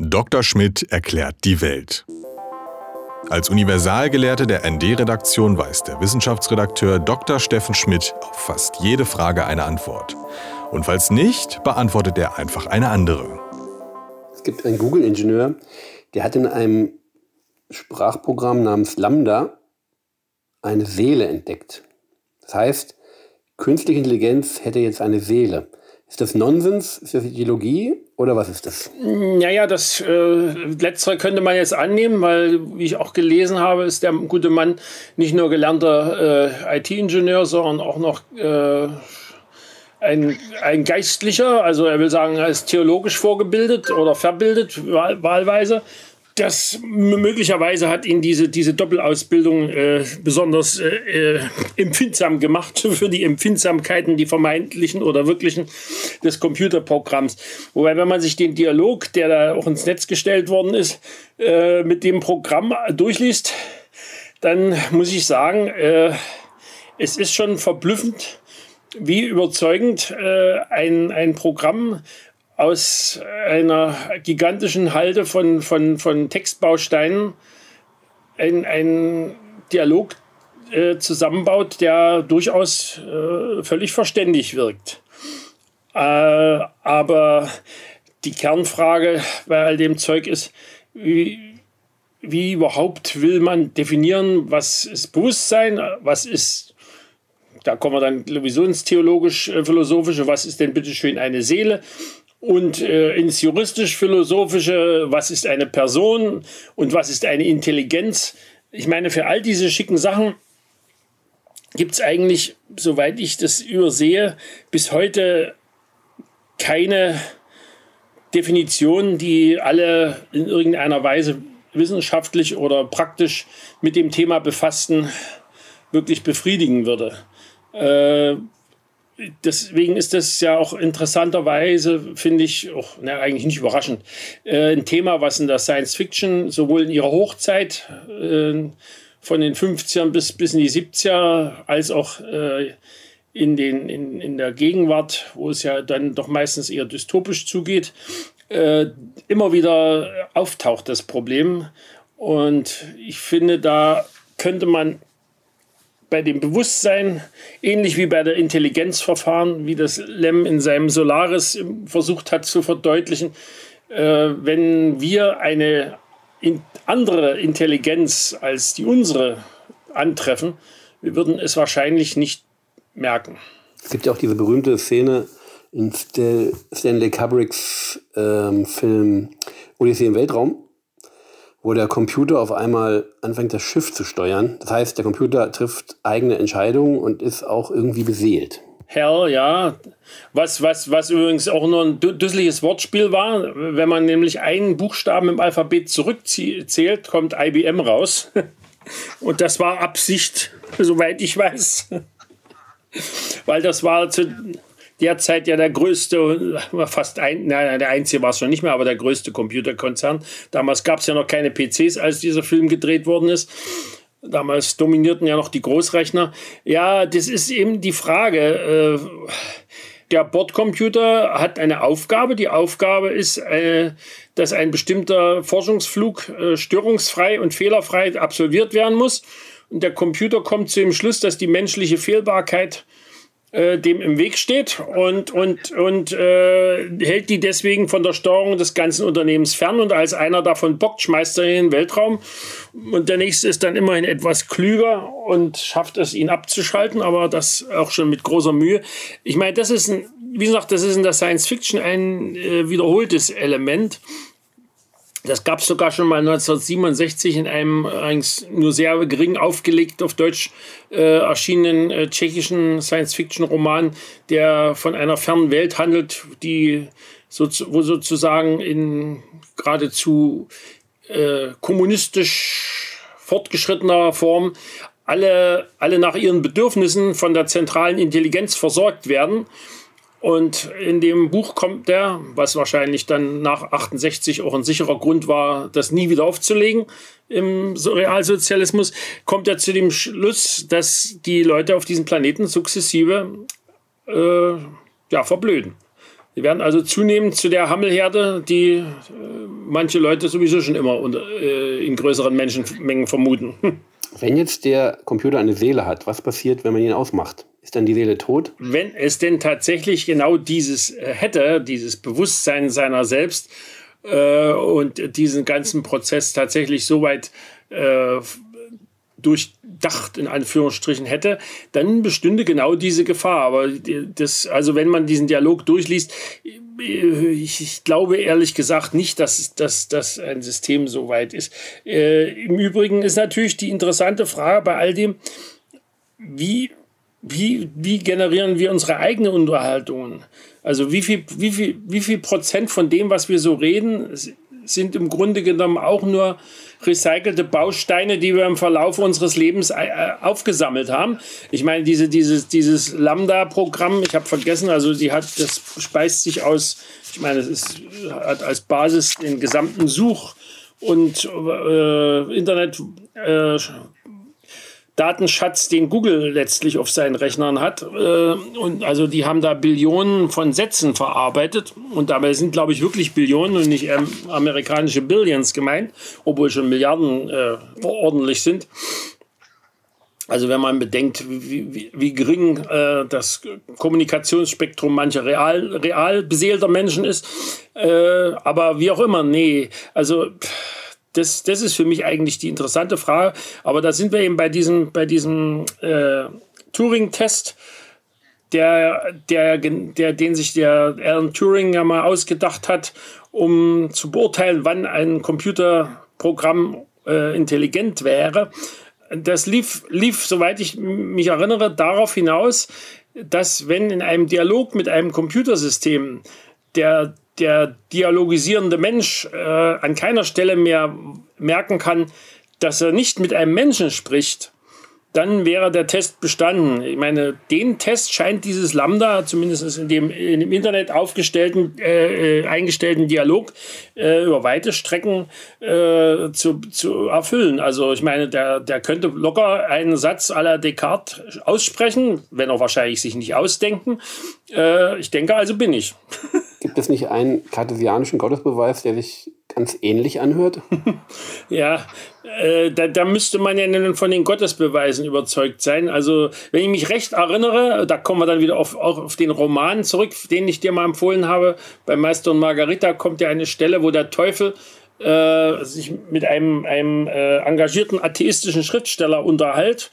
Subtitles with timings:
[0.00, 0.44] Dr.
[0.44, 2.06] Schmidt erklärt die Welt.
[3.30, 7.40] Als Universalgelehrte der ND-Redaktion weiß der Wissenschaftsredakteur Dr.
[7.40, 10.16] Steffen Schmidt auf fast jede Frage eine Antwort.
[10.70, 13.40] Und falls nicht, beantwortet er einfach eine andere.
[14.32, 15.56] Es gibt einen Google-Ingenieur,
[16.14, 16.92] der hat in einem
[17.68, 19.58] Sprachprogramm namens Lambda
[20.62, 21.82] eine Seele entdeckt.
[22.42, 22.94] Das heißt,
[23.56, 25.68] künstliche Intelligenz hätte jetzt eine Seele.
[26.08, 26.98] Ist das Nonsens?
[26.98, 27.96] Ist das Ideologie?
[28.16, 28.90] Oder was ist das?
[29.00, 34.02] Naja, das äh, Letztere könnte man jetzt annehmen, weil, wie ich auch gelesen habe, ist
[34.02, 34.76] der gute Mann
[35.16, 38.88] nicht nur gelernter äh, IT-Ingenieur, sondern auch noch äh,
[40.00, 41.62] ein, ein Geistlicher.
[41.62, 45.82] Also er will sagen, er ist theologisch vorgebildet oder verbildet, wahl, wahlweise
[46.38, 51.40] das möglicherweise hat ihn diese, diese Doppelausbildung äh, besonders äh, äh,
[51.76, 55.66] empfindsam gemacht für die Empfindsamkeiten, die vermeintlichen oder wirklichen
[56.22, 57.36] des Computerprogramms.
[57.74, 61.00] Wobei, wenn man sich den Dialog, der da auch ins Netz gestellt worden ist,
[61.38, 63.54] äh, mit dem Programm durchliest,
[64.40, 66.12] dann muss ich sagen, äh,
[66.98, 68.38] es ist schon verblüffend,
[68.98, 72.02] wie überzeugend äh, ein, ein Programm
[72.58, 77.32] aus einer gigantischen Halde von, von, von Textbausteinen
[78.36, 79.36] ein, ein
[79.72, 80.16] Dialog
[80.72, 85.00] äh, zusammenbaut, der durchaus äh, völlig verständig wirkt.
[85.94, 87.48] Äh, aber
[88.24, 90.52] die Kernfrage bei all dem Zeug ist,
[90.94, 91.38] wie,
[92.22, 96.74] wie überhaupt will man definieren, was ist Bewusstsein, was ist,
[97.62, 101.82] da kommen wir dann sowieso ins theologisch-philosophische, was ist denn bitte schön eine Seele
[102.40, 106.44] und äh, ins juristisch-philosophische, was ist eine Person
[106.76, 108.36] und was ist eine Intelligenz.
[108.70, 110.34] Ich meine, für all diese schicken Sachen
[111.74, 114.36] gibt es eigentlich, soweit ich das übersehe,
[114.70, 115.54] bis heute
[116.58, 117.20] keine
[118.34, 121.40] Definition, die alle in irgendeiner Weise
[121.72, 123.46] wissenschaftlich oder praktisch
[123.80, 125.10] mit dem Thema befassten
[125.92, 127.16] wirklich befriedigen würde.
[127.72, 128.36] Äh,
[129.44, 134.02] deswegen ist das ja auch interessanterweise, finde ich, auch, na, eigentlich nicht überraschend,
[134.44, 138.70] äh, ein Thema, was in der Science Fiction sowohl in ihrer Hochzeit äh,
[139.20, 142.74] von den 50ern bis, bis in die 70er als auch äh,
[143.32, 147.92] in, den, in, in der Gegenwart, wo es ja dann doch meistens eher dystopisch zugeht,
[148.48, 148.86] äh,
[149.26, 151.66] immer wieder auftaucht, das Problem.
[152.16, 154.06] Und ich finde, da
[154.38, 155.00] könnte man
[156.10, 157.22] bei dem Bewusstsein,
[157.62, 163.32] ähnlich wie bei der Intelligenzverfahren, wie das Lem in seinem Solaris versucht hat zu verdeutlichen,
[163.88, 165.98] äh, wenn wir eine
[166.40, 169.42] in andere Intelligenz als die unsere
[169.92, 170.54] antreffen,
[171.00, 172.44] wir würden es wahrscheinlich nicht
[172.94, 173.38] merken.
[173.82, 175.26] Es gibt ja auch diese berühmte Szene
[175.72, 175.92] in
[176.72, 179.30] Stanley Kubricks ähm, Film
[179.78, 180.67] Odyssee im Weltraum,
[181.62, 184.56] wo der Computer auf einmal anfängt, das Schiff zu steuern.
[184.60, 188.62] Das heißt, der Computer trifft eigene Entscheidungen und ist auch irgendwie beseelt.
[188.86, 189.76] Hell, ja.
[190.32, 193.52] Was, was, was übrigens auch nur ein düsseliges Wortspiel war.
[193.54, 198.32] Wenn man nämlich einen Buchstaben im Alphabet zurückzählt, kommt IBM raus.
[199.20, 201.90] Und das war Absicht, soweit ich weiß.
[203.46, 204.34] Weil das war zu,
[205.00, 208.84] derzeit ja der größte, fast ein, nein, der einzige war es schon nicht mehr, aber
[208.84, 210.24] der größte Computerkonzern.
[210.50, 213.50] Damals gab es ja noch keine PCs, als dieser Film gedreht worden ist.
[214.20, 216.32] Damals dominierten ja noch die Großrechner.
[216.64, 218.98] Ja, das ist eben die Frage.
[218.98, 219.38] Äh,
[220.10, 222.34] der Bordcomputer hat eine Aufgabe.
[222.34, 223.92] Die Aufgabe ist, äh,
[224.34, 229.22] dass ein bestimmter Forschungsflug äh, störungsfrei und fehlerfrei absolviert werden muss.
[229.70, 232.86] Und der Computer kommt zu dem Schluss, dass die menschliche Fehlbarkeit
[233.58, 238.56] äh, dem im Weg steht und, und, und äh, hält die deswegen von der Steuerung
[238.56, 242.20] des ganzen Unternehmens fern und als einer davon bockt, schmeißt er in den Weltraum
[242.92, 247.68] und der nächste ist dann immerhin etwas klüger und schafft es, ihn abzuschalten, aber das
[247.70, 248.80] auch schon mit großer Mühe.
[249.24, 252.70] Ich meine, das ist ein, wie gesagt, das ist in der Science Fiction ein äh,
[252.70, 254.00] wiederholtes Element.
[255.24, 260.14] Das gab es sogar schon mal 1967 in einem eigentlich nur sehr gering aufgelegt auf
[260.14, 260.50] Deutsch
[260.90, 263.92] äh, erschienenen äh, tschechischen Science-Fiction-Roman,
[264.30, 266.88] der von einer fernen Welt handelt, die
[267.28, 269.22] so, wo sozusagen in
[269.56, 270.48] geradezu
[271.08, 274.52] äh, kommunistisch fortgeschrittener Form
[275.04, 279.46] alle, alle nach ihren Bedürfnissen von der zentralen Intelligenz versorgt werden
[280.20, 285.28] und in dem Buch kommt der, was wahrscheinlich dann nach 68 auch ein sicherer Grund
[285.28, 286.86] war, das nie wieder aufzulegen
[287.28, 288.92] im Realsozialismus,
[289.24, 293.46] kommt er zu dem Schluss, dass die Leute auf diesem Planeten sukzessive
[294.06, 294.52] äh,
[295.10, 295.74] ja, verblöden.
[296.34, 298.84] Sie werden also zunehmend zu der Hammelherde, die äh,
[299.66, 303.54] manche Leute sowieso schon immer unter, äh, in größeren Menschenmengen vermuten.
[304.18, 307.44] Wenn jetzt der Computer eine Seele hat, was passiert, wenn man ihn ausmacht?
[307.68, 308.52] Ist dann die Seele tot?
[308.58, 313.50] Wenn es denn tatsächlich genau dieses äh, hätte, dieses Bewusstsein seiner selbst
[314.04, 317.30] äh, und diesen ganzen Prozess tatsächlich so weit
[317.68, 318.20] äh,
[319.18, 321.36] durchdacht in Anführungsstrichen hätte,
[321.72, 323.42] dann bestünde genau diese Gefahr.
[323.42, 326.14] Aber das, also wenn man diesen Dialog durchliest,
[326.78, 331.52] ich, ich glaube ehrlich gesagt nicht, dass, dass, dass ein System so weit ist.
[331.84, 335.16] Äh, Im Übrigen ist natürlich die interessante Frage bei all dem,
[336.16, 336.70] wie
[337.22, 340.24] wie, wie generieren wir unsere eigenen Unterhaltungen?
[340.62, 344.10] Also wie viel, wie, viel, wie viel Prozent von dem, was wir so reden,
[344.64, 346.38] sind im Grunde genommen auch nur
[346.82, 349.88] recycelte Bausteine, die wir im Verlauf unseres Lebens äh,
[350.20, 351.18] aufgesammelt haben.
[351.50, 356.42] Ich meine, diese, dieses, dieses Lambda-Programm, ich habe vergessen, also die hat, das speist sich
[356.42, 356.78] aus,
[357.12, 360.36] ich meine, es ist, hat als Basis den gesamten Such-
[360.80, 362.80] und äh, Internet
[363.14, 363.58] äh,
[364.98, 367.82] Datenschatz, den Google letztlich auf seinen Rechnern hat.
[367.82, 371.72] Äh, und also die haben da Billionen von Sätzen verarbeitet.
[371.92, 375.92] Und dabei sind, glaube ich, wirklich Billionen und nicht ähm, amerikanische Billions gemeint,
[376.24, 378.66] obwohl schon Milliarden äh, ordentlich sind.
[380.26, 383.40] Also wenn man bedenkt, wie, wie, wie gering äh, das
[383.78, 387.26] Kommunikationsspektrum mancher real, real beseelter Menschen ist.
[387.74, 389.70] Äh, aber wie auch immer, nee.
[389.94, 390.30] Also...
[390.38, 390.77] Pff,
[391.12, 393.36] das, das ist für mich eigentlich die interessante Frage.
[393.64, 396.24] Aber da sind wir eben bei diesem, bei diesem äh,
[396.72, 397.56] Turing-Test,
[398.52, 402.94] der, der, der, den sich der Alan Turing ja mal ausgedacht hat,
[403.30, 408.50] um zu beurteilen, wann ein Computerprogramm äh, intelligent wäre.
[409.10, 412.68] Das lief, lief, soweit ich mich erinnere, darauf hinaus,
[413.14, 416.22] dass wenn in einem Dialog mit einem Computersystem
[416.78, 420.94] der der dialogisierende Mensch äh, an keiner Stelle mehr
[421.36, 422.06] merken kann,
[422.58, 424.52] dass er nicht mit einem Menschen spricht,
[425.14, 426.82] dann wäre der Test bestanden.
[426.82, 432.40] Ich meine, den Test scheint dieses Lambda, zumindest in dem, in dem Internet aufgestellten, äh,
[432.40, 433.52] äh, eingestellten Dialog,
[433.96, 435.26] äh, über weite Strecken
[435.60, 437.58] äh, zu, zu erfüllen.
[437.58, 443.00] Also ich meine, der, der könnte locker einen Satz aller Descartes aussprechen, wenn er wahrscheinlich
[443.00, 444.00] sich nicht ausdenken.
[444.54, 445.94] Äh, ich denke, also bin ich.
[446.78, 450.60] Es nicht einen kartesianischen Gottesbeweis, der sich ganz ähnlich anhört?
[451.48, 451.86] ja,
[452.40, 455.88] äh, da, da müsste man ja von den Gottesbeweisen überzeugt sein.
[455.88, 459.84] Also, wenn ich mich recht erinnere, da kommen wir dann wieder auf, auf den Roman
[459.84, 461.56] zurück, den ich dir mal empfohlen habe.
[461.86, 464.54] Bei Meister und Margarita kommt ja eine Stelle, wo der Teufel
[464.98, 469.90] äh, sich mit einem, einem äh, engagierten atheistischen Schriftsteller unterhält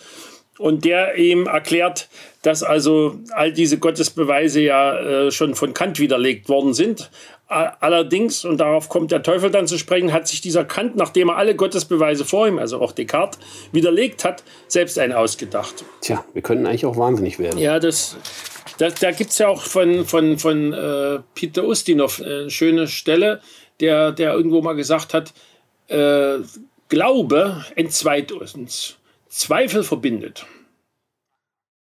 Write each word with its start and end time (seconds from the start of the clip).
und 0.57 0.85
der 0.85 1.15
ihm 1.15 1.47
erklärt, 1.47 2.07
dass 2.41 2.63
also 2.63 3.19
all 3.31 3.51
diese 3.51 3.77
Gottesbeweise 3.77 4.61
ja 4.61 4.97
äh, 4.99 5.31
schon 5.31 5.55
von 5.55 5.73
Kant 5.73 5.99
widerlegt 5.99 6.49
worden 6.49 6.73
sind. 6.73 7.09
Allerdings, 7.47 8.43
und 8.43 8.57
darauf 8.57 8.89
kommt 8.89 9.11
der 9.11 9.21
Teufel 9.21 9.51
dann 9.51 9.67
zu 9.67 9.77
sprechen, 9.77 10.11
hat 10.11 10.27
sich 10.27 10.41
dieser 10.41 10.65
Kant, 10.65 10.95
nachdem 10.95 11.29
er 11.29 11.37
alle 11.37 11.55
Gottesbeweise 11.55 12.25
vor 12.25 12.47
ihm, 12.47 12.57
also 12.57 12.81
auch 12.81 12.91
Descartes, 12.91 13.39
widerlegt 13.71 14.25
hat, 14.25 14.43
selbst 14.67 14.97
einen 14.97 15.13
ausgedacht. 15.13 15.85
Tja, 16.01 16.25
wir 16.33 16.41
können 16.41 16.65
eigentlich 16.65 16.87
auch 16.87 16.97
wahnsinnig 16.97 17.37
werden. 17.37 17.59
Ja, 17.59 17.79
das, 17.79 18.17
das 18.79 18.95
da 18.95 19.11
gibt 19.11 19.29
es 19.29 19.37
ja 19.37 19.47
auch 19.47 19.61
von, 19.61 20.05
von, 20.05 20.39
von 20.39 20.73
äh, 20.73 21.19
Peter 21.35 21.65
Ustinov 21.65 22.19
eine 22.19 22.49
schöne 22.49 22.87
Stelle, 22.87 23.41
der, 23.79 24.11
der 24.11 24.33
irgendwo 24.33 24.61
mal 24.63 24.73
gesagt 24.73 25.13
hat, 25.13 25.33
äh, 25.87 26.39
Glaube 26.87 27.65
entzweit 27.75 28.31
uns, 28.31 28.97
Zweifel 29.37 29.83
verbindet. 29.83 30.45